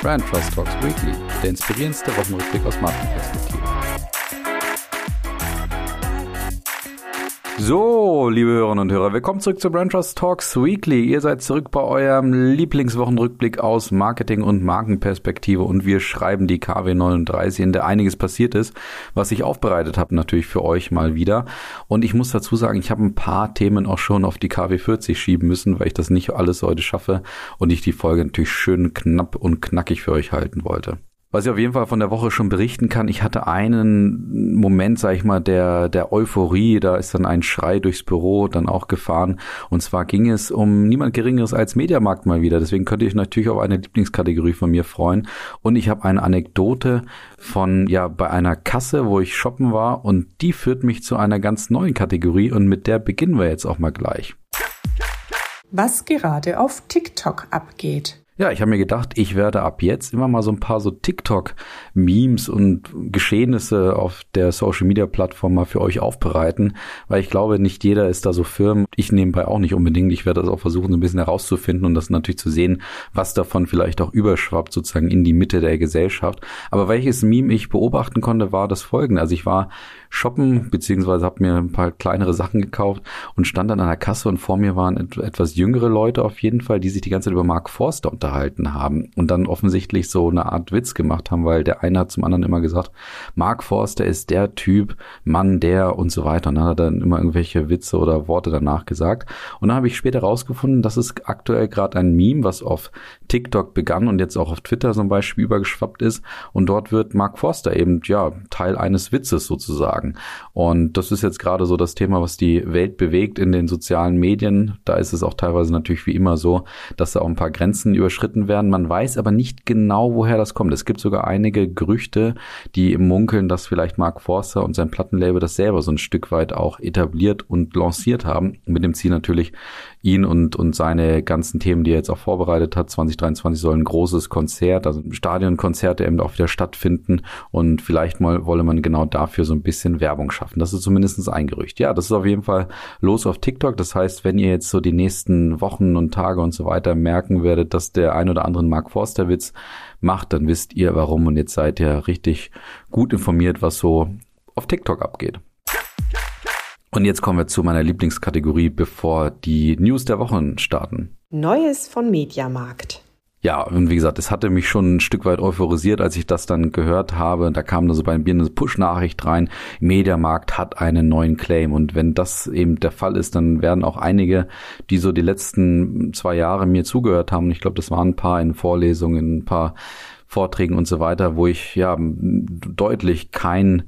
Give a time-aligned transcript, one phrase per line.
[0.00, 3.69] Brand Trust Talks Weekly, der inspirierendste Wochenrückblick aus Markenperspektive.
[7.62, 11.04] So, liebe Hörerinnen und Hörer, willkommen zurück zu Brand Trust Talks Weekly.
[11.04, 16.94] Ihr seid zurück bei eurem Lieblingswochenrückblick aus Marketing- und Markenperspektive und wir schreiben die KW
[16.94, 18.74] 39, in der einiges passiert ist,
[19.12, 21.44] was ich aufbereitet habe, natürlich für euch mal wieder.
[21.86, 24.78] Und ich muss dazu sagen, ich habe ein paar Themen auch schon auf die KW
[24.78, 27.22] 40 schieben müssen, weil ich das nicht alles heute schaffe
[27.58, 30.96] und ich die Folge natürlich schön knapp und knackig für euch halten wollte.
[31.32, 34.98] Was ich auf jeden Fall von der Woche schon berichten kann, ich hatte einen Moment,
[34.98, 38.88] sag ich mal, der, der Euphorie, da ist dann ein Schrei durchs Büro dann auch
[38.88, 39.38] gefahren.
[39.68, 42.58] Und zwar ging es um niemand Geringeres als Mediamarkt mal wieder.
[42.58, 45.28] Deswegen könnte ich natürlich auf eine Lieblingskategorie von mir freuen.
[45.62, 47.02] Und ich habe eine Anekdote
[47.38, 50.04] von, ja, bei einer Kasse, wo ich shoppen war.
[50.04, 52.50] Und die führt mich zu einer ganz neuen Kategorie.
[52.50, 54.34] Und mit der beginnen wir jetzt auch mal gleich.
[55.70, 58.20] Was gerade auf TikTok abgeht.
[58.40, 60.90] Ja, ich habe mir gedacht, ich werde ab jetzt immer mal so ein paar so
[60.90, 66.74] TikTok-Memes und Geschehnisse auf der Social-Media-Plattform mal für euch aufbereiten,
[67.06, 68.86] weil ich glaube, nicht jeder ist da so firm.
[68.96, 70.10] Ich nebenbei auch nicht unbedingt.
[70.10, 72.80] Ich werde das auch versuchen, so ein bisschen herauszufinden und das natürlich zu sehen,
[73.12, 76.40] was davon vielleicht auch überschwappt sozusagen in die Mitte der Gesellschaft.
[76.70, 79.20] Aber welches Meme ich beobachten konnte, war das folgende.
[79.20, 79.68] Also ich war
[80.10, 83.02] shoppen, beziehungsweise habe mir ein paar kleinere Sachen gekauft
[83.36, 86.60] und stand dann an der Kasse und vor mir waren etwas jüngere Leute auf jeden
[86.60, 90.28] Fall, die sich die ganze Zeit über Mark Forster unterhalten haben und dann offensichtlich so
[90.28, 92.90] eine Art Witz gemacht haben, weil der eine hat zum anderen immer gesagt,
[93.36, 96.50] Mark Forster ist der Typ, Mann, der und so weiter.
[96.50, 99.30] Und dann hat er dann immer irgendwelche Witze oder Worte danach gesagt.
[99.60, 102.90] Und dann habe ich später rausgefunden, dass es aktuell gerade ein Meme, was auf
[103.28, 106.24] TikTok begann und jetzt auch auf Twitter zum Beispiel übergeschwappt ist.
[106.52, 110.14] Und dort wird Mark Forster eben, ja, Teil eines Witzes sozusagen sagen.
[110.52, 114.16] Und das ist jetzt gerade so das Thema, was die Welt bewegt in den sozialen
[114.16, 114.78] Medien.
[114.84, 116.64] Da ist es auch teilweise natürlich wie immer so,
[116.96, 118.70] dass da auch ein paar Grenzen überschritten werden.
[118.70, 120.72] Man weiß aber nicht genau, woher das kommt.
[120.72, 122.34] Es gibt sogar einige Gerüchte,
[122.74, 126.52] die munkeln, dass vielleicht Mark Forster und sein Plattenlabel das selber so ein Stück weit
[126.52, 128.58] auch etabliert und lanciert haben.
[128.66, 129.52] Mit dem Ziel natürlich,
[130.02, 132.90] ihn und, und seine ganzen Themen, die er jetzt auch vorbereitet hat.
[132.90, 138.62] 2023 soll ein großes Konzert, also Stadionkonzerte eben auch wieder stattfinden und vielleicht mal wolle
[138.62, 140.60] man genau dafür so ein bisschen Werbung schaffen.
[140.60, 141.80] Das ist zumindest ein Gerücht.
[141.80, 142.68] Ja, das ist auf jeden Fall
[143.00, 143.76] los auf TikTok.
[143.76, 147.42] Das heißt, wenn ihr jetzt so die nächsten Wochen und Tage und so weiter merken
[147.42, 149.52] werdet, dass der ein oder andere Mark Forster Witz
[150.00, 152.52] macht, dann wisst ihr warum und jetzt seid ihr richtig
[152.90, 154.08] gut informiert, was so
[154.54, 155.40] auf TikTok abgeht.
[156.92, 161.16] Und jetzt kommen wir zu meiner Lieblingskategorie, bevor die News der Wochen starten.
[161.30, 163.02] Neues von Mediamarkt.
[163.42, 166.44] Ja, und wie gesagt, es hatte mich schon ein Stück weit euphorisiert, als ich das
[166.44, 167.50] dann gehört habe.
[167.50, 169.48] Da kam da so bei mir eine Push-Nachricht rein.
[169.80, 171.72] Mediamarkt hat einen neuen Claim.
[171.72, 174.46] Und wenn das eben der Fall ist, dann werden auch einige,
[174.90, 178.42] die so die letzten zwei Jahre mir zugehört haben, ich glaube, das waren ein paar
[178.42, 179.74] in Vorlesungen, ein paar
[180.26, 183.84] Vorträgen und so weiter, wo ich ja deutlich kein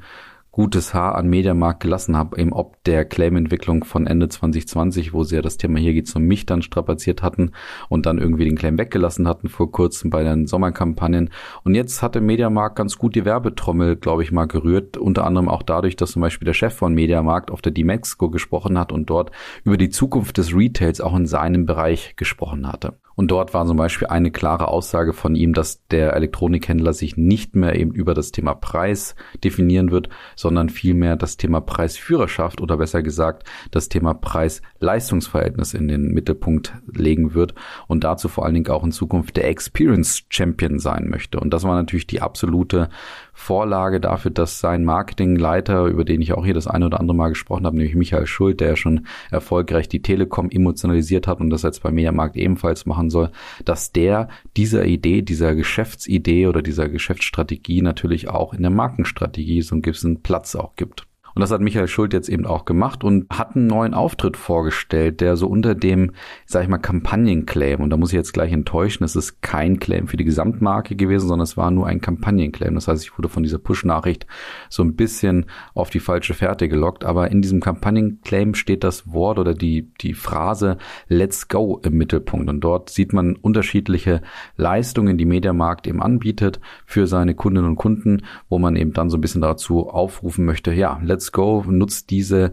[0.52, 5.36] gutes Haar an Mediamarkt gelassen habe, eben ob der Claim-Entwicklung von Ende 2020, wo sie
[5.36, 7.52] ja das Thema hier geht um mich dann strapaziert hatten
[7.88, 11.30] und dann irgendwie den Claim weggelassen hatten vor kurzem bei den Sommerkampagnen.
[11.64, 15.62] Und jetzt hatte Mediamarkt ganz gut die Werbetrommel, glaube ich, mal gerührt, unter anderem auch
[15.62, 19.30] dadurch, dass zum Beispiel der Chef von Mediamarkt auf der D-Mexico gesprochen hat und dort
[19.64, 22.98] über die Zukunft des Retails auch in seinem Bereich gesprochen hatte.
[23.14, 27.54] Und dort war zum Beispiel eine klare Aussage von ihm, dass der Elektronikhändler sich nicht
[27.54, 29.14] mehr eben über das Thema Preis
[29.44, 36.12] definieren wird, sondern vielmehr das Thema Preisführerschaft oder besser gesagt das Thema Preis-Leistungsverhältnis in den
[36.12, 37.54] Mittelpunkt legen wird
[37.86, 41.40] und dazu vor allen Dingen auch in Zukunft der Experience Champion sein möchte.
[41.40, 42.88] Und das war natürlich die absolute
[43.32, 47.30] Vorlage dafür, dass sein Marketingleiter, über den ich auch hier das eine oder andere Mal
[47.30, 51.62] gesprochen habe, nämlich Michael Schuld, der ja schon erfolgreich die Telekom emotionalisiert hat und das
[51.62, 53.30] jetzt bei Mediamarkt ebenfalls machen soll,
[53.64, 59.74] dass der dieser Idee, dieser Geschäftsidee oder dieser Geschäftsstrategie natürlich auch in der Markenstrategie so
[59.74, 61.06] einen gewissen Platz auch gibt.
[61.34, 65.20] Und das hat Michael Schult jetzt eben auch gemacht und hat einen neuen Auftritt vorgestellt,
[65.20, 66.12] der so unter dem,
[66.46, 70.08] sag ich mal, Kampagnenclaim, und da muss ich jetzt gleich enttäuschen, es ist kein Claim
[70.08, 72.74] für die Gesamtmarke gewesen, sondern es war nur ein Kampagnenclaim.
[72.74, 74.26] Das heißt, ich wurde von dieser Push-Nachricht
[74.68, 79.38] so ein bisschen auf die falsche Fährte gelockt, aber in diesem Kampagnenclaim steht das Wort
[79.38, 80.78] oder die, die Phrase
[81.08, 82.48] Let's Go im Mittelpunkt.
[82.48, 84.22] Und dort sieht man unterschiedliche
[84.56, 89.16] Leistungen, die Mediamarkt eben anbietet für seine Kundinnen und Kunden, wo man eben dann so
[89.16, 92.50] ein bisschen dazu aufrufen möchte, ja, let's Let's Go, nutzt diese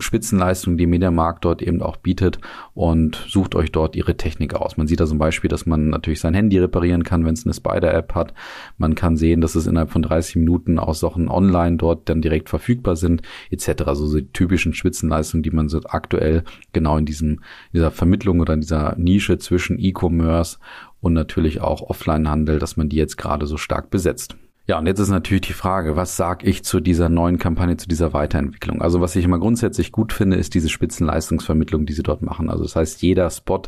[0.00, 2.40] Spitzenleistung, die Mediamarkt dort eben auch bietet
[2.74, 4.76] und sucht euch dort ihre Technik aus.
[4.76, 7.54] Man sieht da zum Beispiel, dass man natürlich sein Handy reparieren kann, wenn es eine
[7.54, 8.34] Spider-App hat.
[8.76, 12.48] Man kann sehen, dass es innerhalb von 30 Minuten auch Sachen online dort dann direkt
[12.48, 13.22] verfügbar sind,
[13.52, 13.82] etc.
[13.86, 17.38] Also die typischen Spitzenleistungen, die man so aktuell genau in diesem,
[17.72, 20.58] dieser Vermittlung oder in dieser Nische zwischen E-Commerce
[21.00, 24.34] und natürlich auch Offline-Handel, dass man die jetzt gerade so stark besetzt.
[24.72, 27.88] Ja, und jetzt ist natürlich die Frage, was sage ich zu dieser neuen Kampagne, zu
[27.88, 28.80] dieser Weiterentwicklung?
[28.80, 32.48] Also was ich immer grundsätzlich gut finde, ist diese Spitzenleistungsvermittlung, die sie dort machen.
[32.48, 33.64] Also das heißt, jeder Spot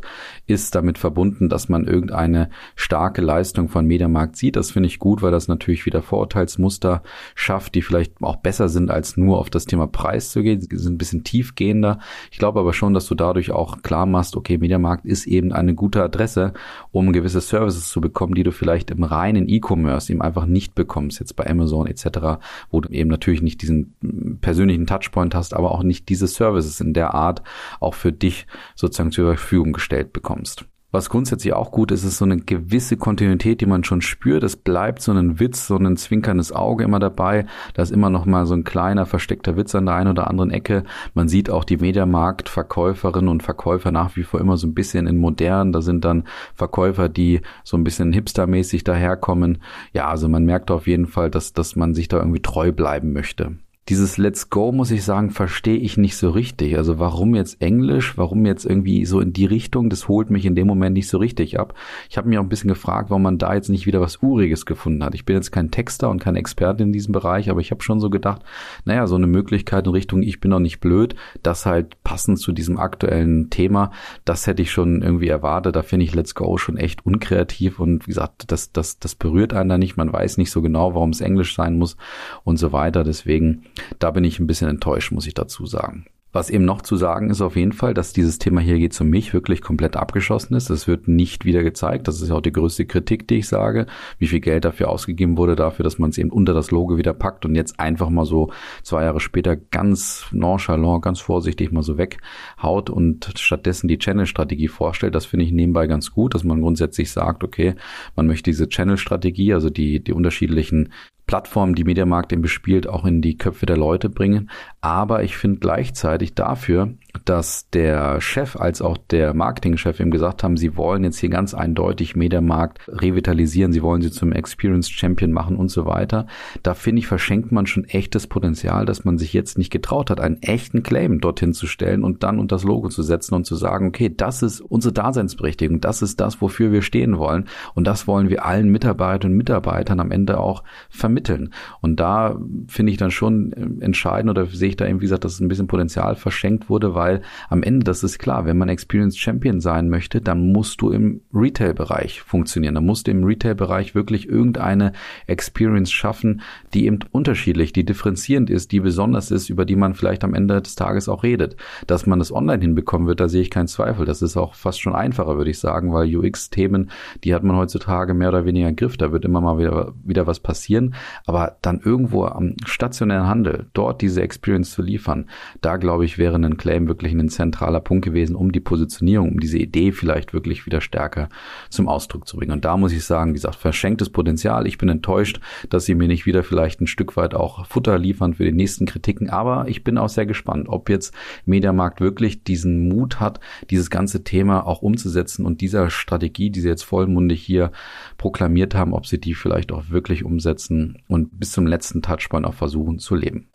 [0.47, 4.57] ist damit verbunden, dass man irgendeine starke Leistung von Mediamarkt sieht.
[4.57, 7.03] Das finde ich gut, weil das natürlich wieder Vorurteilsmuster
[7.35, 10.63] schafft, die vielleicht auch besser sind, als nur auf das Thema Preis zu gehen.
[10.63, 11.99] Sie sind ein bisschen tiefgehender.
[12.31, 15.75] Ich glaube aber schon, dass du dadurch auch klar machst, okay, Mediamarkt ist eben eine
[15.75, 16.55] gute Adresse,
[16.93, 20.94] um gewisse Services zu bekommen, die du vielleicht im reinen E-Commerce eben einfach nicht bekommst
[20.95, 22.39] bekommst, jetzt bei Amazon etc.,
[22.71, 26.95] wo du eben natürlich nicht diesen persönlichen Touchpoint hast, aber auch nicht diese Services in
[26.95, 27.43] der Art
[27.81, 28.47] auch für dich
[28.77, 30.67] sozusagen zur Verfügung gestellt bekommst.
[30.95, 34.45] Was grundsätzlich auch gut ist, ist so eine gewisse Kontinuität, die man schon spürt.
[34.45, 37.47] Es bleibt so ein Witz, so ein zwinkerndes Auge immer dabei.
[37.73, 40.53] Da ist immer noch mal so ein kleiner versteckter Witz an der einen oder anderen
[40.53, 40.85] Ecke.
[41.13, 45.17] Man sieht auch die Mediamarkt-Verkäuferinnen und Verkäufer nach wie vor immer so ein bisschen in
[45.17, 45.73] modern.
[45.73, 49.59] Da sind dann Verkäufer, die so ein bisschen hipstermäßig daherkommen.
[49.95, 53.13] Ja, also man merkt auf jeden Fall, dass, dass man sich da irgendwie treu bleiben
[53.13, 53.57] möchte
[53.89, 56.79] dieses Let's Go, muss ich sagen, verstehe ich nicht so richtig.
[56.79, 60.55] Also warum jetzt Englisch, warum jetzt irgendwie so in die Richtung, das holt mich in
[60.55, 61.75] dem Moment nicht so richtig ab.
[62.09, 64.65] Ich habe mich auch ein bisschen gefragt, warum man da jetzt nicht wieder was Uriges
[64.65, 65.15] gefunden hat.
[65.15, 68.01] Ich bin jetzt kein Texter und kein Experte in diesem Bereich, aber ich habe schon
[68.01, 68.43] so gedacht,
[68.87, 72.53] naja, so eine Möglichkeit in Richtung Ich bin noch nicht blöd, das halt passend zu
[72.53, 73.91] diesem aktuellen Thema,
[74.25, 75.77] das hätte ich schon irgendwie erwartet.
[75.77, 79.53] Da finde ich Let's Go schon echt unkreativ und wie gesagt, das, das, das berührt
[79.53, 79.99] einen da nicht.
[79.99, 81.99] Man weiß nicht so genau, warum es Englisch sein muss
[82.45, 83.05] und so weiter.
[83.05, 83.65] Deswegen
[83.99, 86.07] da bin ich ein bisschen enttäuscht, muss ich dazu sagen.
[86.35, 89.05] Was eben noch zu sagen ist auf jeden Fall, dass dieses Thema hier geht zu
[89.05, 90.69] mich wirklich komplett abgeschossen ist.
[90.69, 92.09] Es wird nicht wieder gezeigt.
[92.09, 93.87] Das ist auch die größte Kritik, die ich sage,
[94.19, 97.15] wie viel Geld dafür ausgegeben wurde, dafür, dass man es eben unter das Logo wieder
[97.15, 98.51] packt und jetzt einfach mal so
[98.83, 105.15] zwei Jahre später ganz nonchalant, ganz vorsichtig mal so weghaut und stattdessen die Channel-Strategie vorstellt.
[105.15, 107.77] Das finde ich nebenbei ganz gut, dass man grundsätzlich sagt, okay,
[108.17, 110.89] man möchte diese Channel-Strategie, also die, die unterschiedlichen
[111.27, 114.51] Plattformen, die Mediamarkt eben bespielt, auch in die Köpfe der Leute bringen.
[114.81, 116.95] Aber ich finde gleichzeitig dafür,
[117.25, 121.55] dass der Chef als auch der Marketingchef ihm gesagt haben, sie wollen jetzt hier ganz
[121.55, 126.27] eindeutig Mediamarkt revitalisieren, sie wollen sie zum Experience Champion machen und so weiter.
[126.63, 130.21] Da finde ich, verschenkt man schon echtes Potenzial, dass man sich jetzt nicht getraut hat,
[130.21, 133.57] einen echten Claim dorthin zu stellen und dann unter das Logo zu setzen und zu
[133.57, 138.07] sagen, okay, das ist unsere Daseinsberechtigung, das ist das, wofür wir stehen wollen und das
[138.07, 141.53] wollen wir allen Mitarbeitern und Mitarbeitern am Ende auch vermitteln.
[141.81, 142.39] Und da
[142.69, 145.67] finde ich dann schon entscheidend oder sehe ich da eben, wie gesagt, dass ein bisschen
[145.67, 147.04] Potenzial verschenkt wurde, weil
[147.49, 151.23] am Ende, das ist klar, wenn man Experience Champion sein möchte, dann musst du im
[151.33, 152.75] Retail-Bereich funktionieren.
[152.75, 154.93] Dann musst du im Retail-Bereich wirklich irgendeine
[155.27, 156.43] Experience schaffen,
[156.73, 160.61] die eben unterschiedlich, die differenzierend ist, die besonders ist, über die man vielleicht am Ende
[160.61, 161.57] des Tages auch redet.
[161.87, 164.07] Dass man das online hinbekommen wird, da sehe ich keinen Zweifel.
[164.07, 166.91] Das ist auch fast schon einfacher, würde ich sagen, weil UX-Themen,
[167.25, 168.97] die hat man heutzutage mehr oder weniger im Griff.
[168.97, 170.95] Da wird immer mal wieder, wieder was passieren.
[171.27, 175.29] Aber dann irgendwo am stationären Handel, dort diese Experience zu liefern,
[175.61, 179.41] da glaube ich, wäre ein Claim wirklich ein zentraler Punkt gewesen, um die Positionierung, um
[179.41, 181.29] diese Idee vielleicht wirklich wieder stärker
[181.71, 182.53] zum Ausdruck zu bringen.
[182.53, 184.67] Und da muss ich sagen, wie gesagt, verschenktes Potenzial.
[184.67, 188.35] Ich bin enttäuscht, dass sie mir nicht wieder vielleicht ein Stück weit auch Futter liefern
[188.35, 189.31] für die nächsten Kritiken.
[189.31, 191.15] Aber ich bin auch sehr gespannt, ob jetzt
[191.45, 193.41] Mediamarkt wirklich diesen Mut hat,
[193.71, 197.73] dieses ganze Thema auch umzusetzen und dieser Strategie, die sie jetzt vollmundig hier
[198.19, 202.55] proklamiert haben, ob sie die vielleicht auch wirklich umsetzen und bis zum letzten Touchpoint auch
[202.55, 203.49] versuchen zu leben.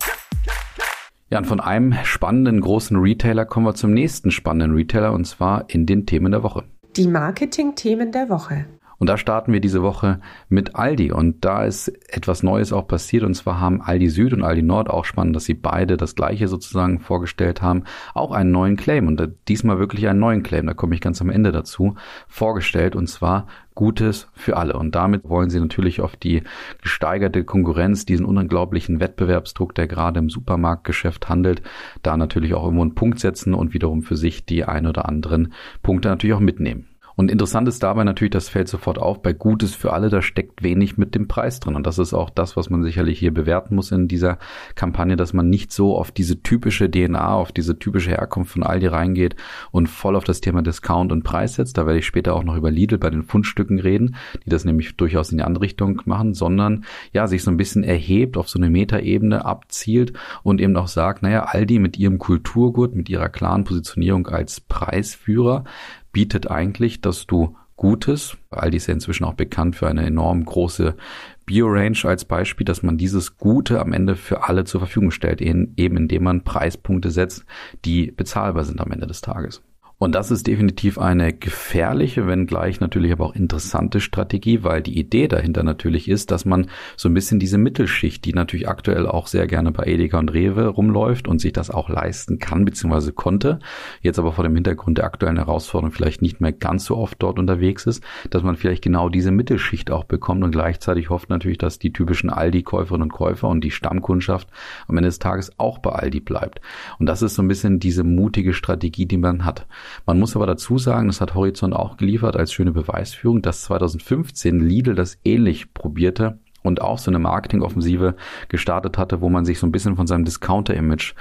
[1.32, 5.70] Ja, und von einem spannenden großen Retailer kommen wir zum nächsten spannenden Retailer und zwar
[5.70, 6.64] in den Themen der Woche.
[6.98, 8.66] Die Marketing-Themen der Woche.
[8.98, 10.20] Und da starten wir diese Woche
[10.50, 11.12] mit Aldi.
[11.12, 13.24] Und da ist etwas Neues auch passiert.
[13.24, 16.48] Und zwar haben Aldi Süd und Aldi Nord auch spannend, dass sie beide das gleiche
[16.50, 17.84] sozusagen vorgestellt haben.
[18.14, 19.08] Auch einen neuen Claim.
[19.08, 20.66] Und diesmal wirklich einen neuen Claim.
[20.66, 21.96] Da komme ich ganz am Ende dazu.
[22.28, 22.96] Vorgestellt.
[22.96, 23.48] Und zwar
[23.80, 24.74] Gutes für alle.
[24.74, 26.44] Und damit wollen sie natürlich auf die
[26.82, 31.62] gesteigerte Konkurrenz, diesen unglaublichen Wettbewerbsdruck, der gerade im Supermarktgeschäft handelt,
[32.04, 35.54] da natürlich auch irgendwo einen Punkt setzen und wiederum für sich die ein oder anderen
[35.82, 36.90] Punkte natürlich auch mitnehmen.
[37.20, 40.64] Und interessant ist dabei natürlich, das fällt sofort auf, bei Gutes für alle, da steckt
[40.64, 41.76] wenig mit dem Preis drin.
[41.76, 44.38] Und das ist auch das, was man sicherlich hier bewerten muss in dieser
[44.76, 48.88] Kampagne, dass man nicht so auf diese typische DNA, auf diese typische Herkunft von Aldi
[48.88, 49.36] reingeht
[49.72, 51.78] und voll auf das Thema Discount und Preis setzt.
[51.78, 54.96] Da werde ich später auch noch über Lidl bei den Fundstücken reden, die das nämlich
[54.96, 58.58] durchaus in die andere Richtung machen, sondern ja, sich so ein bisschen erhebt, auf so
[58.58, 63.66] eine Metaebene abzielt und eben auch sagt, naja, Aldi mit ihrem Kulturgut, mit ihrer klaren
[63.66, 65.66] Positionierung als Preisführer
[66.12, 70.98] bietet eigentlich, dass du Gutes, Aldi ist ja inzwischen auch bekannt für eine enorm große
[71.46, 75.74] Bio-Range als Beispiel, dass man dieses Gute am Ende für alle zur Verfügung stellt, eben
[75.78, 77.46] indem man Preispunkte setzt,
[77.86, 79.62] die bezahlbar sind am Ende des Tages.
[80.01, 84.98] Und das ist definitiv eine gefährliche, wenn gleich natürlich aber auch interessante Strategie, weil die
[84.98, 89.27] Idee dahinter natürlich ist, dass man so ein bisschen diese Mittelschicht, die natürlich aktuell auch
[89.27, 93.12] sehr gerne bei Edeka und Rewe rumläuft und sich das auch leisten kann bzw.
[93.12, 93.60] konnte,
[94.01, 97.38] jetzt aber vor dem Hintergrund der aktuellen Herausforderung vielleicht nicht mehr ganz so oft dort
[97.38, 101.77] unterwegs ist, dass man vielleicht genau diese Mittelschicht auch bekommt und gleichzeitig hofft natürlich, dass
[101.77, 104.48] die typischen Aldi-Käuferinnen und Käufer und die Stammkundschaft
[104.88, 106.62] am Ende des Tages auch bei Aldi bleibt.
[107.00, 109.68] Und das ist so ein bisschen diese mutige Strategie, die man hat.
[110.05, 114.60] Man muss aber dazu sagen, das hat Horizont auch geliefert als schöne Beweisführung, dass 2015
[114.60, 118.15] Lidl das ähnlich probierte und auch so eine Marketingoffensive
[118.50, 121.13] gestartet hatte, wo man sich so ein bisschen von seinem Discounter-Image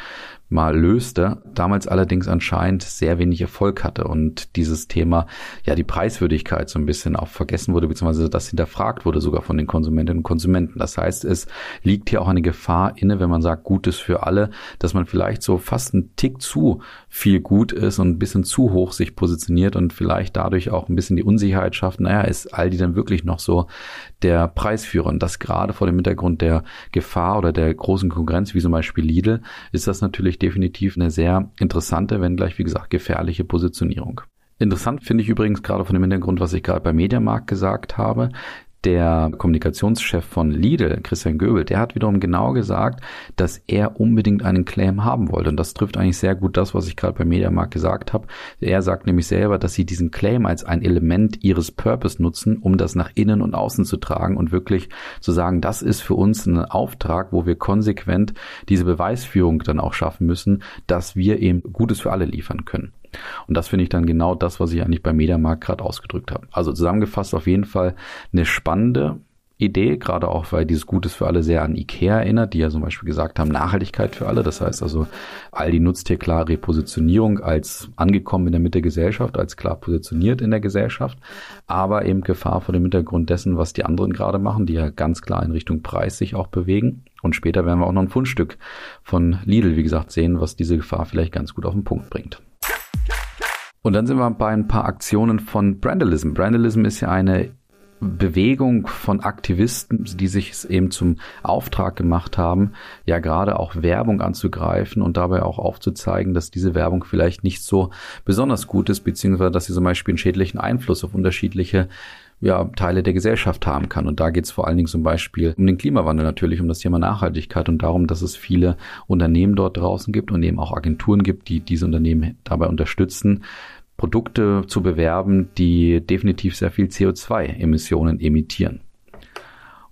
[0.50, 5.26] mal löste, damals allerdings anscheinend sehr wenig Erfolg hatte und dieses Thema,
[5.64, 9.58] ja, die Preiswürdigkeit so ein bisschen auch vergessen wurde, beziehungsweise das hinterfragt wurde sogar von
[9.58, 10.78] den Konsumentinnen und Konsumenten.
[10.78, 11.48] Das heißt, es
[11.82, 15.42] liegt hier auch eine Gefahr inne, wenn man sagt, Gutes für alle, dass man vielleicht
[15.42, 19.76] so fast einen Tick zu viel gut ist und ein bisschen zu hoch sich positioniert
[19.76, 23.38] und vielleicht dadurch auch ein bisschen die Unsicherheit schafft, naja, ist Aldi denn wirklich noch
[23.38, 23.66] so
[24.22, 25.06] der Preisführer?
[25.08, 29.04] Und das gerade vor dem Hintergrund der Gefahr oder der großen Konkurrenz, wie zum Beispiel
[29.04, 34.20] Lidl, ist das natürlich ich definitiv eine sehr interessante, wenn gleich wie gesagt gefährliche Positionierung.
[34.58, 38.30] Interessant finde ich übrigens gerade von dem Hintergrund, was ich gerade bei Mediamarkt gesagt habe.
[38.84, 43.02] Der Kommunikationschef von Lidl, Christian Göbel, der hat wiederum genau gesagt,
[43.34, 45.50] dass er unbedingt einen Claim haben wollte.
[45.50, 48.28] Und das trifft eigentlich sehr gut das, was ich gerade bei Mediamarkt gesagt habe.
[48.60, 52.76] Er sagt nämlich selber, dass sie diesen Claim als ein Element ihres Purpose nutzen, um
[52.76, 54.88] das nach innen und außen zu tragen und wirklich
[55.20, 58.32] zu sagen, das ist für uns ein Auftrag, wo wir konsequent
[58.68, 62.92] diese Beweisführung dann auch schaffen müssen, dass wir eben Gutes für alle liefern können.
[63.46, 66.46] Und das finde ich dann genau das, was ich eigentlich beim Mediamarkt gerade ausgedrückt habe.
[66.52, 67.94] Also zusammengefasst auf jeden Fall
[68.32, 69.20] eine spannende
[69.60, 72.80] Idee, gerade auch, weil dieses Gutes für alle sehr an Ikea erinnert, die ja zum
[72.80, 74.44] Beispiel gesagt haben, Nachhaltigkeit für alle.
[74.44, 75.08] Das heißt also,
[75.50, 80.40] Aldi nutzt hier klar Repositionierung als angekommen in der Mitte der Gesellschaft, als klar positioniert
[80.40, 81.18] in der Gesellschaft,
[81.66, 85.22] aber eben Gefahr vor dem Hintergrund dessen, was die anderen gerade machen, die ja ganz
[85.22, 87.04] klar in Richtung Preis sich auch bewegen.
[87.22, 88.58] Und später werden wir auch noch ein Fundstück
[89.02, 92.40] von Lidl, wie gesagt, sehen, was diese Gefahr vielleicht ganz gut auf den Punkt bringt.
[93.82, 96.34] Und dann sind wir bei ein paar Aktionen von Brandalism.
[96.34, 97.50] Brandalism ist ja eine
[98.00, 102.72] Bewegung von Aktivisten, die sich es eben zum Auftrag gemacht haben,
[103.06, 107.90] ja gerade auch Werbung anzugreifen und dabei auch aufzuzeigen, dass diese Werbung vielleicht nicht so
[108.24, 111.88] besonders gut ist, beziehungsweise dass sie zum Beispiel einen schädlichen Einfluss auf unterschiedliche
[112.40, 114.06] ja, Teile der Gesellschaft haben kann.
[114.06, 116.78] Und da geht es vor allen Dingen zum Beispiel um den Klimawandel natürlich, um das
[116.78, 118.76] Thema Nachhaltigkeit und darum, dass es viele
[119.06, 123.44] Unternehmen dort draußen gibt und eben auch Agenturen gibt, die diese Unternehmen dabei unterstützen,
[123.96, 128.80] Produkte zu bewerben, die definitiv sehr viel CO2-Emissionen emittieren.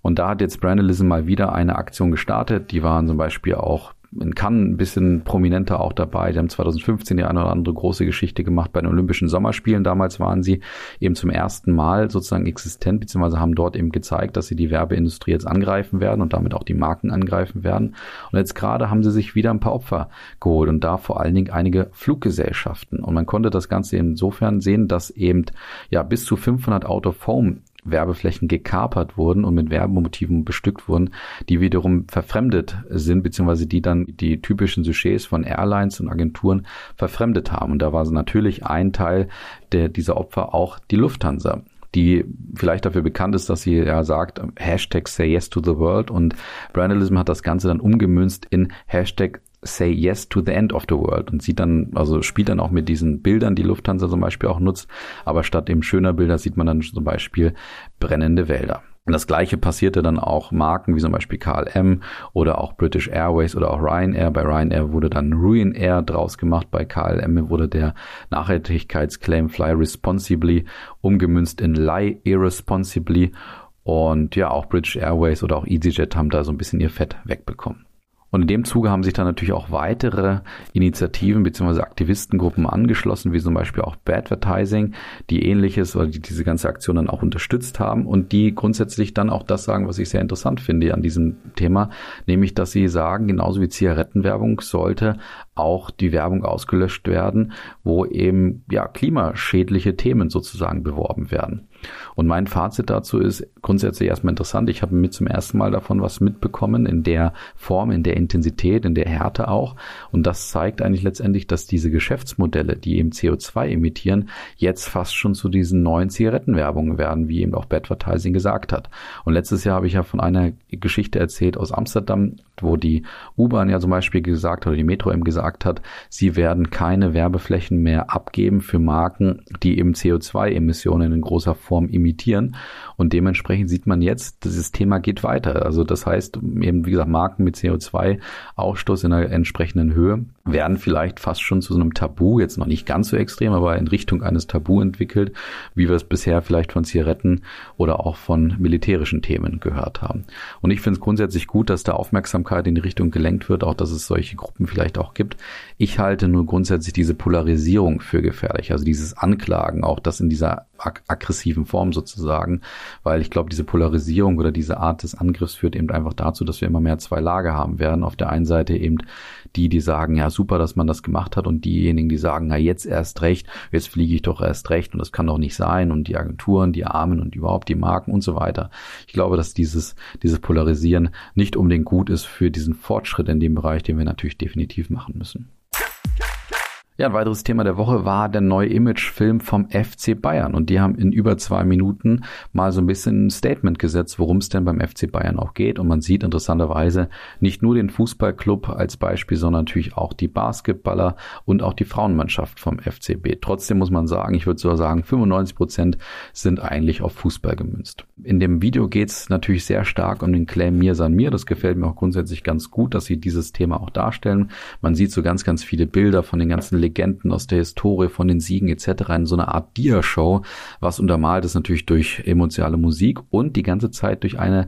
[0.01, 2.71] Und da hat jetzt Brandalism mal wieder eine Aktion gestartet.
[2.71, 6.31] Die waren zum Beispiel auch in Cannes ein bisschen prominenter auch dabei.
[6.31, 9.83] Die haben 2015 die eine oder andere große Geschichte gemacht bei den Olympischen Sommerspielen.
[9.83, 10.61] Damals waren sie
[10.99, 15.31] eben zum ersten Mal sozusagen existent, beziehungsweise haben dort eben gezeigt, dass sie die Werbeindustrie
[15.31, 17.95] jetzt angreifen werden und damit auch die Marken angreifen werden.
[18.31, 20.09] Und jetzt gerade haben sie sich wieder ein paar Opfer
[20.39, 22.99] geholt und da vor allen Dingen einige Fluggesellschaften.
[22.99, 25.45] Und man konnte das Ganze insofern sehen, dass eben
[25.89, 27.57] ja bis zu 500 Out of Home
[27.91, 31.11] Werbeflächen gekapert wurden und mit Werbemotiven bestückt wurden,
[31.49, 36.65] die wiederum verfremdet sind, beziehungsweise die dann die typischen Sujets von Airlines und Agenturen
[36.95, 37.71] verfremdet haben.
[37.73, 39.27] Und da war natürlich ein Teil
[39.71, 41.63] der, dieser Opfer auch die Lufthansa
[41.95, 46.11] die vielleicht dafür bekannt ist, dass sie ja sagt, Hashtag Say Yes to the World
[46.11, 46.35] und
[46.73, 50.95] Brandalism hat das Ganze dann umgemünzt in Hashtag Say Yes to the End of the
[50.95, 54.49] World und sieht dann, also spielt dann auch mit diesen Bildern, die Lufthansa zum Beispiel
[54.49, 54.87] auch nutzt,
[55.25, 57.53] aber statt eben schöner Bilder sieht man dann zum Beispiel
[57.99, 58.83] brennende Wälder.
[59.07, 62.01] Und das gleiche passierte dann auch Marken wie zum Beispiel KLM
[62.33, 64.31] oder auch British Airways oder auch Ryanair.
[64.31, 66.67] Bei Ryanair wurde dann Ruin Air draus gemacht.
[66.71, 67.95] Bei KLM wurde der
[68.31, 70.65] Nachhaltigkeitsclaim Fly Responsibly
[70.99, 73.31] umgemünzt in Lie Irresponsibly.
[73.83, 77.15] Und ja, auch British Airways oder auch EasyJet haben da so ein bisschen ihr Fett
[77.23, 77.86] wegbekommen.
[78.29, 80.39] Und in dem Zuge haben sich dann natürlich auch weitere
[80.73, 81.81] Initiativen bzw.
[81.81, 84.93] Aktivistengruppen angeschlossen, wie zum Beispiel auch Badvertising,
[85.29, 89.29] die ähnliches oder die diese ganze Aktion dann auch unterstützt haben und die grundsätzlich dann
[89.29, 91.89] auch das sagen, was ich sehr interessant finde an diesem Thema,
[92.25, 95.17] nämlich, dass sie sagen, genauso wie Zigarettenwerbung sollte
[95.57, 101.67] auch die Werbung ausgelöscht werden, wo eben ja klimaschädliche Themen sozusagen beworben werden.
[102.15, 104.69] Und mein Fazit dazu ist grundsätzlich erstmal interessant.
[104.69, 108.85] Ich habe mit zum ersten Mal davon was mitbekommen, in der Form, in der Intensität,
[108.85, 109.75] in der Härte auch.
[110.11, 115.35] Und das zeigt eigentlich letztendlich, dass diese Geschäftsmodelle, die eben CO2 emittieren, jetzt fast schon
[115.35, 118.89] zu diesen neuen Zigarettenwerbungen werden, wie eben auch Badvertising gesagt hat.
[119.23, 123.03] Und letztes Jahr habe ich ja von einer Geschichte erzählt aus Amsterdam, wo die
[123.37, 127.13] U-Bahn ja zum Beispiel gesagt hat, oder die Metro eben gesagt hat, sie werden keine
[127.13, 132.55] Werbeflächen mehr abgeben für Marken, die eben CO2-Emissionen in großer Form imitieren.
[132.95, 135.65] Und dementsprechend sieht man jetzt, dieses Thema geht weiter.
[135.65, 141.19] Also das heißt, eben wie gesagt, Marken mit CO2-Ausstoß in einer entsprechenden Höhe werden vielleicht
[141.19, 144.23] fast schon zu so einem Tabu, jetzt noch nicht ganz so extrem, aber in Richtung
[144.23, 145.33] eines Tabu entwickelt,
[145.75, 147.41] wie wir es bisher vielleicht von Zigaretten
[147.77, 150.25] oder auch von militärischen Themen gehört haben.
[150.61, 153.73] Und ich finde es grundsätzlich gut, dass da Aufmerksamkeit in die Richtung gelenkt wird, auch
[153.73, 155.37] dass es solche Gruppen vielleicht auch gibt.
[155.77, 160.67] Ich halte nur grundsätzlich diese Polarisierung für gefährlich, also dieses Anklagen, auch das in dieser
[160.77, 162.61] ag aggressiven Form sozusagen,
[163.03, 166.61] weil ich glaube, diese Polarisierung oder diese Art des Angriffs führt eben einfach dazu, dass
[166.61, 168.03] wir immer mehr zwei Lager haben werden.
[168.03, 168.97] Auf der einen Seite eben
[169.55, 172.57] die, die sagen, ja super, dass man das gemacht hat und diejenigen, die sagen, na
[172.57, 175.91] jetzt erst recht, jetzt fliege ich doch erst recht und das kann doch nicht sein
[175.91, 178.69] und die Agenturen, die Armen und überhaupt die Marken und so weiter.
[179.07, 183.55] Ich glaube, dass dieses, dieses Polarisieren nicht unbedingt gut ist für diesen Fortschritt in dem
[183.55, 185.49] Bereich, den wir natürlich definitiv machen müssen.
[186.99, 190.55] Ja, ein weiteres Thema der Woche war der neue Imagefilm vom FC Bayern.
[190.55, 192.23] Und die haben in über zwei Minuten
[192.53, 195.77] mal so ein bisschen ein Statement gesetzt, worum es denn beim FC Bayern auch geht.
[195.77, 201.17] Und man sieht interessanterweise nicht nur den Fußballclub als Beispiel, sondern natürlich auch die Basketballer
[201.45, 203.41] und auch die Frauenmannschaft vom FCB.
[203.41, 205.97] Trotzdem muss man sagen, ich würde so sagen, 95 Prozent
[206.33, 208.05] sind eigentlich auf Fußball gemünzt.
[208.23, 211.29] In dem Video geht es natürlich sehr stark um den Claim Mir San Mir.
[211.29, 214.49] Das gefällt mir auch grundsätzlich ganz gut, dass sie dieses Thema auch darstellen.
[214.81, 218.27] Man sieht so ganz, ganz viele Bilder von den ganzen Legenden aus der Historie, von
[218.27, 219.09] den Siegen etc.
[219.15, 220.41] in so einer Art Dia-Show,
[220.79, 224.67] was untermalt ist natürlich durch emotionale Musik und die ganze Zeit durch eine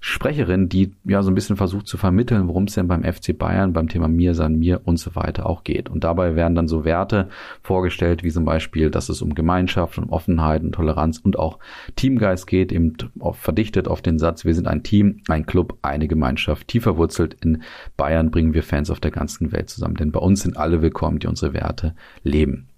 [0.00, 3.72] Sprecherin, die ja so ein bisschen versucht zu vermitteln, worum es denn beim FC Bayern,
[3.72, 5.90] beim Thema Mir, San Mir und so weiter auch geht.
[5.90, 7.28] Und dabei werden dann so Werte
[7.62, 11.58] vorgestellt, wie zum Beispiel, dass es um Gemeinschaft und Offenheit und Toleranz und auch
[11.96, 12.96] Teamgeist geht, eben
[13.32, 16.68] verdichtet auf den Satz, wir sind ein Team, ein Club, eine Gemeinschaft.
[16.68, 17.62] Tief verwurzelt in
[17.96, 21.18] Bayern bringen wir Fans auf der ganzen Welt zusammen, denn bei uns sind alle willkommen,
[21.18, 22.68] die unsere Werte leben.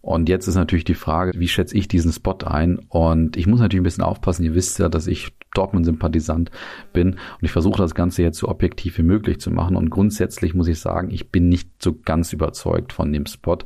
[0.00, 2.78] Und jetzt ist natürlich die Frage, wie schätze ich diesen Spot ein?
[2.88, 4.44] Und ich muss natürlich ein bisschen aufpassen.
[4.44, 6.50] Ihr wisst ja, dass ich Dortmund-Sympathisant
[6.92, 9.76] bin und ich versuche das Ganze jetzt so objektiv wie möglich zu machen.
[9.76, 13.58] Und grundsätzlich muss ich sagen, ich bin nicht so ganz überzeugt von dem Spot.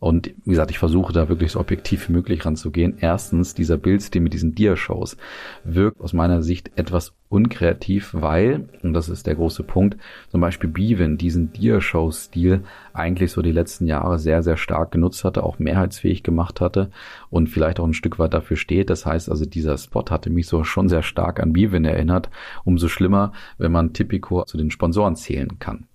[0.00, 2.98] Und wie gesagt, ich versuche da wirklich so objektiv wie möglich ranzugehen.
[3.00, 5.16] Erstens, dieser Bildstil mit diesen Dia-Shows
[5.64, 9.98] wirkt aus meiner Sicht etwas unkreativ, weil, und das ist der große Punkt,
[10.30, 15.42] zum Beispiel Bevan diesen Dia-Show-Stil eigentlich so die letzten Jahre sehr, sehr stark genutzt hatte,
[15.42, 16.90] auch mehrheitsfähig gemacht hatte
[17.28, 18.90] und vielleicht auch ein Stück weit dafür steht.
[18.90, 22.30] Das heißt also, dieser Spot hatte mich so schon sehr stark an Bevan erinnert.
[22.64, 25.86] Umso schlimmer, wenn man Tipico zu den Sponsoren zählen kann.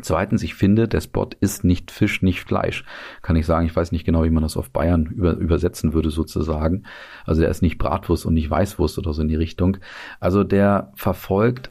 [0.00, 2.84] Zweitens, ich finde, der Spot ist nicht Fisch, nicht Fleisch.
[3.20, 6.10] Kann ich sagen, ich weiß nicht genau, wie man das auf Bayern über, übersetzen würde
[6.10, 6.84] sozusagen.
[7.26, 9.76] Also der ist nicht Bratwurst und nicht Weißwurst oder so in die Richtung.
[10.18, 11.70] Also der verfolgt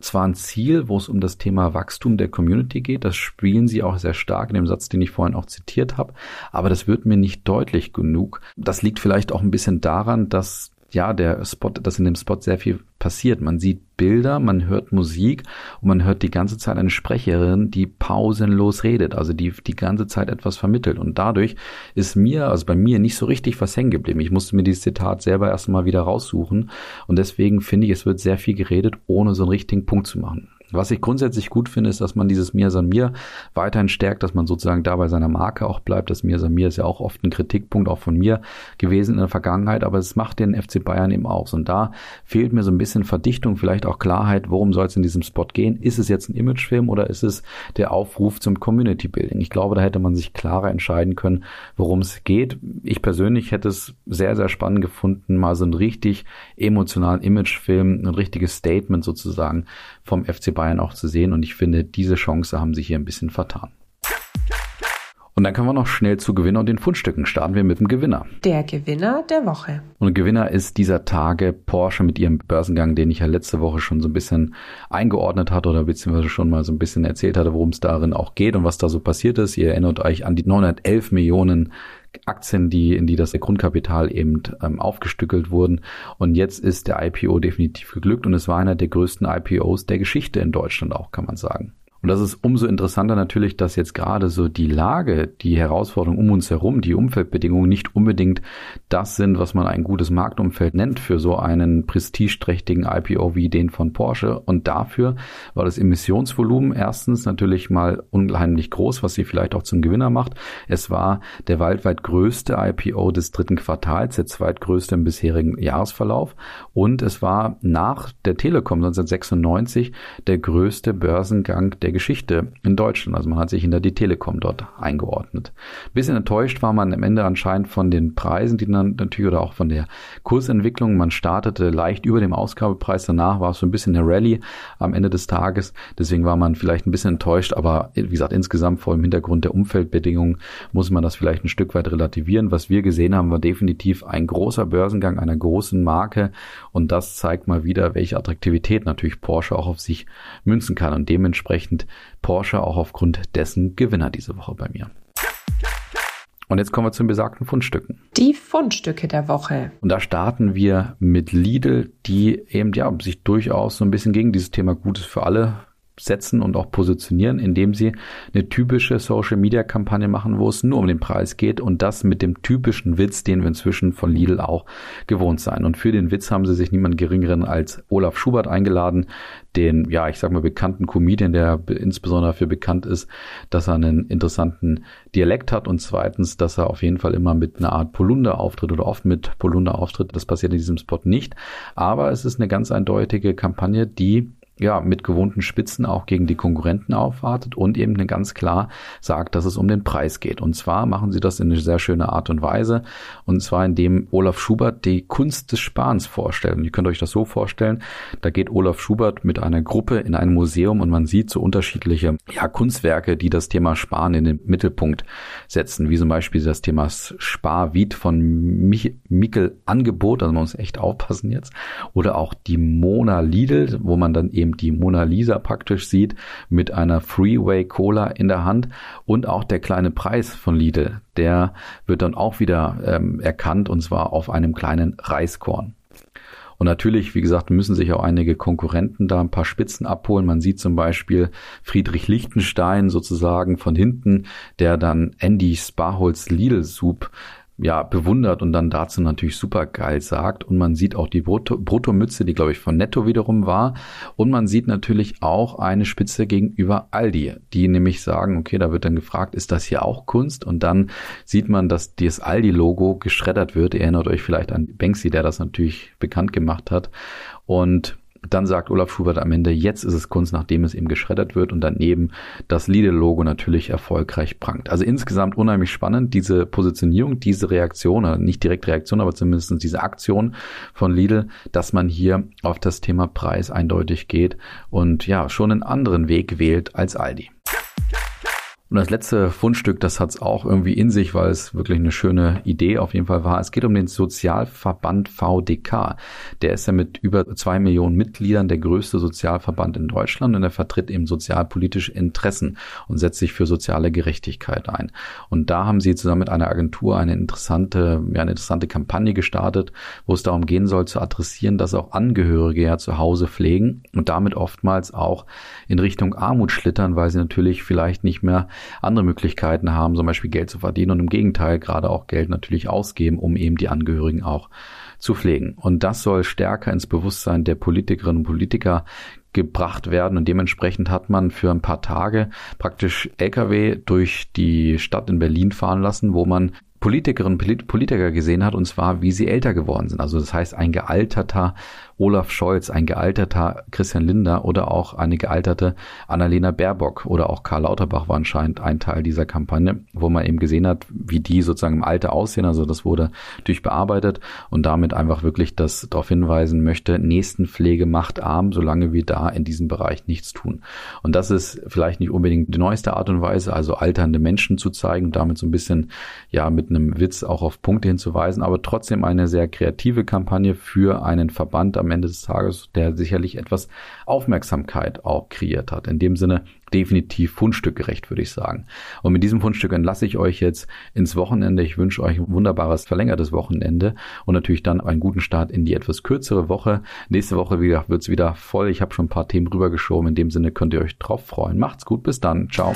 [0.00, 3.84] zwar ein Ziel, wo es um das Thema Wachstum der Community geht, das spielen sie
[3.84, 6.14] auch sehr stark in dem Satz, den ich vorhin auch zitiert habe,
[6.50, 8.40] aber das wird mir nicht deutlich genug.
[8.56, 12.40] Das liegt vielleicht auch ein bisschen daran, dass ja, der Spot, dass in dem Spot
[12.40, 13.40] sehr viel passiert.
[13.40, 15.42] Man sieht Bilder, man hört Musik
[15.80, 20.06] und man hört die ganze Zeit eine Sprecherin, die pausenlos redet, also die die ganze
[20.06, 20.98] Zeit etwas vermittelt.
[20.98, 21.56] Und dadurch
[21.94, 24.20] ist mir, also bei mir nicht so richtig was hängen geblieben.
[24.20, 26.70] Ich musste mir dieses Zitat selber erstmal wieder raussuchen.
[27.06, 30.20] Und deswegen finde ich, es wird sehr viel geredet, ohne so einen richtigen Punkt zu
[30.20, 30.48] machen.
[30.72, 33.12] Was ich grundsätzlich gut finde, ist, dass man dieses Mir San Mir
[33.54, 36.10] weiterhin stärkt, dass man sozusagen da bei seiner Marke auch bleibt.
[36.10, 38.40] Das Mir San Mir ist ja auch oft ein Kritikpunkt auch von mir
[38.78, 41.52] gewesen in der Vergangenheit, aber es macht den FC Bayern eben aus.
[41.52, 41.92] Und da
[42.24, 45.46] fehlt mir so ein bisschen Verdichtung, vielleicht auch Klarheit, worum soll es in diesem Spot
[45.52, 45.76] gehen?
[45.80, 47.42] Ist es jetzt ein Imagefilm oder ist es
[47.76, 49.40] der Aufruf zum Community Building?
[49.40, 51.44] Ich glaube, da hätte man sich klarer entscheiden können,
[51.76, 52.58] worum es geht.
[52.82, 56.24] Ich persönlich hätte es sehr, sehr spannend gefunden, mal so einen richtig
[56.56, 59.66] emotionalen Imagefilm, ein richtiges Statement sozusagen
[60.04, 61.32] vom FC Bayern auch zu sehen.
[61.32, 63.70] Und ich finde, diese Chance haben sich hier ein bisschen vertan.
[65.34, 67.24] Und dann können wir noch schnell zu Gewinner und den Fundstücken.
[67.24, 68.26] Starten wir mit dem Gewinner.
[68.44, 69.82] Der Gewinner der Woche.
[69.98, 74.02] Und Gewinner ist dieser Tage Porsche mit ihrem Börsengang, den ich ja letzte Woche schon
[74.02, 74.54] so ein bisschen
[74.90, 78.34] eingeordnet hatte oder beziehungsweise schon mal so ein bisschen erzählt hatte, worum es darin auch
[78.34, 79.56] geht und was da so passiert ist.
[79.56, 81.72] Ihr erinnert euch an die 911 Millionen
[82.26, 85.80] Aktien, die in die das Grundkapital eben ähm, aufgestückelt wurden.
[86.18, 89.98] Und jetzt ist der IPO definitiv geglückt und es war einer der größten IPOs der
[89.98, 91.72] Geschichte in Deutschland auch, kann man sagen.
[92.02, 96.32] Und das ist umso interessanter natürlich, dass jetzt gerade so die Lage, die Herausforderungen um
[96.32, 98.42] uns herum, die Umfeldbedingungen nicht unbedingt
[98.88, 103.70] das sind, was man ein gutes Marktumfeld nennt für so einen prestigeträchtigen IPO wie den
[103.70, 104.40] von Porsche.
[104.40, 105.14] Und dafür
[105.54, 110.34] war das Emissionsvolumen erstens natürlich mal unheimlich groß, was sie vielleicht auch zum Gewinner macht.
[110.66, 116.34] Es war der weltweit größte IPO des dritten Quartals, der zweitgrößte im bisherigen Jahresverlauf.
[116.74, 119.92] Und es war nach der Telekom 1996
[120.26, 123.16] der größte Börsengang der Geschichte in Deutschland.
[123.16, 125.52] Also man hat sich hinter die Telekom dort eingeordnet.
[125.86, 129.40] Ein bisschen enttäuscht war man am Ende anscheinend von den Preisen, die dann natürlich oder
[129.40, 129.86] auch von der
[130.22, 130.96] Kursentwicklung.
[130.96, 133.06] Man startete leicht über dem Ausgabepreis.
[133.06, 134.40] Danach war es so ein bisschen eine Rallye
[134.78, 135.72] am Ende des Tages.
[135.98, 137.52] Deswegen war man vielleicht ein bisschen enttäuscht.
[137.52, 140.38] Aber wie gesagt, insgesamt vor dem Hintergrund der Umfeldbedingungen
[140.72, 142.50] muss man das vielleicht ein Stück weit relativieren.
[142.50, 146.32] Was wir gesehen haben, war definitiv ein großer Börsengang einer großen Marke.
[146.72, 150.06] Und das zeigt mal wieder, welche Attraktivität natürlich Porsche auch auf sich
[150.44, 150.92] münzen kann.
[150.94, 151.81] Und dementsprechend
[152.20, 154.90] Porsche auch aufgrund dessen Gewinner diese Woche bei mir.
[156.48, 157.98] Und jetzt kommen wir zu den besagten Fundstücken.
[158.18, 159.72] Die Fundstücke der Woche.
[159.80, 164.32] Und da starten wir mit Lidl, die eben ja sich durchaus so ein bisschen gegen
[164.32, 165.60] dieses Thema Gutes für alle
[166.00, 167.92] setzen und auch positionieren, indem sie
[168.32, 172.02] eine typische Social Media Kampagne machen, wo es nur um den Preis geht und das
[172.02, 174.64] mit dem typischen Witz, den wir inzwischen von Lidl auch
[175.06, 175.64] gewohnt sein.
[175.64, 179.06] Und für den Witz haben sie sich niemand geringeren als Olaf Schubert eingeladen,
[179.54, 183.06] den, ja, ich sag mal, bekannten Comedian, der insbesondere dafür bekannt ist,
[183.50, 187.58] dass er einen interessanten Dialekt hat und zweitens, dass er auf jeden Fall immer mit
[187.58, 190.16] einer Art Polunder auftritt oder oft mit Polunder auftritt.
[190.16, 191.34] Das passiert in diesem Spot nicht.
[191.74, 196.34] Aber es ist eine ganz eindeutige Kampagne, die ja, mit gewohnten Spitzen auch gegen die
[196.34, 198.68] Konkurrenten aufwartet und eben ganz klar
[199.00, 200.40] sagt, dass es um den Preis geht.
[200.40, 202.82] Und zwar machen sie das in eine sehr schöne Art und Weise.
[203.24, 206.56] Und zwar indem Olaf Schubert die Kunst des Sparens vorstellt.
[206.56, 207.82] Und ihr könnt euch das so vorstellen,
[208.20, 212.16] da geht Olaf Schubert mit einer Gruppe in ein Museum und man sieht so unterschiedliche
[212.30, 215.04] ja, Kunstwerke, die das Thema Sparen in den Mittelpunkt
[215.48, 220.78] setzen, wie zum Beispiel das Thema Sparwied von Mich Mikkel Angebot, also man muss echt
[220.78, 221.52] aufpassen jetzt,
[221.92, 226.14] oder auch die Mona Lidl, wo man dann eben die Mona Lisa praktisch sieht
[226.48, 228.68] mit einer Freeway Cola in der Hand
[229.06, 231.54] und auch der kleine Preis von Lidl, der
[231.86, 235.74] wird dann auch wieder ähm, erkannt und zwar auf einem kleinen Reiskorn.
[236.62, 240.24] Und natürlich, wie gesagt, müssen sich auch einige Konkurrenten da ein paar Spitzen abholen.
[240.24, 244.26] Man sieht zum Beispiel Friedrich Lichtenstein sozusagen von hinten,
[244.60, 247.10] der dann Andy Sparholz Lidl Soup
[247.58, 250.44] ja, bewundert und dann dazu natürlich super geil sagt.
[250.44, 253.74] Und man sieht auch die Brutto Bruttomütze, die glaube ich von Netto wiederum war.
[254.16, 258.84] Und man sieht natürlich auch eine Spitze gegenüber Aldi, die nämlich sagen, okay, da wird
[258.84, 260.44] dann gefragt, ist das hier auch Kunst?
[260.44, 260.90] Und dann
[261.24, 263.74] sieht man, dass das Aldi-Logo geschreddert wird.
[263.74, 266.90] Ihr erinnert euch vielleicht an Banksy, der das natürlich bekannt gemacht hat.
[267.46, 271.34] Und dann sagt Olaf Schubert am Ende, jetzt ist es Kunst, nachdem es eben geschreddert
[271.34, 272.10] wird und daneben
[272.48, 274.70] das Lidl-Logo natürlich erfolgreich prangt.
[274.70, 280.34] Also insgesamt unheimlich spannend, diese Positionierung, diese Reaktion, nicht direkt Reaktion, aber zumindest diese Aktion
[280.72, 284.36] von Lidl, dass man hier auf das Thema Preis eindeutig geht
[284.70, 287.31] und ja, schon einen anderen Weg wählt als Aldi.
[288.72, 291.92] Und das letzte Fundstück, das hat es auch irgendwie in sich, weil es wirklich eine
[291.92, 293.38] schöne Idee auf jeden Fall war.
[293.38, 295.96] Es geht um den Sozialverband VDK.
[296.40, 300.50] Der ist ja mit über zwei Millionen Mitgliedern der größte Sozialverband in Deutschland und er
[300.50, 302.56] vertritt eben sozialpolitische Interessen
[302.88, 304.90] und setzt sich für soziale Gerechtigkeit ein.
[305.28, 309.74] Und da haben sie zusammen mit einer Agentur eine interessante, ja, eine interessante Kampagne gestartet,
[310.06, 314.08] wo es darum gehen soll zu adressieren, dass auch Angehörige ja zu Hause pflegen und
[314.08, 315.26] damit oftmals auch
[315.68, 318.48] in Richtung Armut schlittern, weil sie natürlich vielleicht nicht mehr
[318.80, 322.68] andere Möglichkeiten haben, zum Beispiel Geld zu verdienen und im Gegenteil gerade auch Geld natürlich
[322.68, 324.50] ausgeben, um eben die Angehörigen auch
[324.98, 325.54] zu pflegen.
[325.56, 328.84] Und das soll stärker ins Bewusstsein der Politikerinnen und Politiker
[329.32, 335.08] gebracht werden und dementsprechend hat man für ein paar Tage praktisch LKW durch die Stadt
[335.08, 339.28] in Berlin fahren lassen, wo man Politikerinnen und Politiker gesehen hat, und zwar, wie sie
[339.28, 340.00] älter geworden sind.
[340.00, 341.54] Also das heißt, ein gealterter
[341.98, 345.74] Olaf Scholz, ein gealterter Christian Linder oder auch eine gealterte
[346.08, 350.38] Annalena Baerbock oder auch Karl Lauterbach war anscheinend ein Teil dieser Kampagne, wo man eben
[350.38, 352.44] gesehen hat, wie die sozusagen im Alter aussehen.
[352.44, 353.10] Also das wurde
[353.44, 359.28] durchbearbeitet und damit einfach wirklich das darauf hinweisen möchte, Nächstenpflege macht arm, solange wir da
[359.28, 360.62] in diesem Bereich nichts tun.
[361.02, 364.70] Und das ist vielleicht nicht unbedingt die neueste Art und Weise, also alternde Menschen zu
[364.70, 365.90] zeigen und damit so ein bisschen
[366.30, 371.04] ja mit einem Witz auch auf Punkte hinzuweisen, aber trotzdem eine sehr kreative Kampagne für
[371.04, 373.68] einen Verband am Ende des Tages, der sicherlich etwas
[374.06, 375.86] Aufmerksamkeit auch kreiert hat.
[375.86, 378.66] In dem Sinne definitiv fundstückgerecht, würde ich sagen.
[379.02, 381.62] Und mit diesem Fundstück entlasse ich euch jetzt ins Wochenende.
[381.62, 385.74] Ich wünsche euch ein wunderbares verlängertes Wochenende und natürlich dann einen guten Start in die
[385.74, 386.82] etwas kürzere Woche.
[387.08, 388.70] Nächste Woche wieder wird's wieder voll.
[388.70, 390.08] Ich habe schon ein paar Themen rübergeschoben.
[390.08, 391.58] In dem Sinne könnt ihr euch drauf freuen.
[391.58, 392.48] Macht's gut, bis dann.
[392.50, 392.74] Ciao.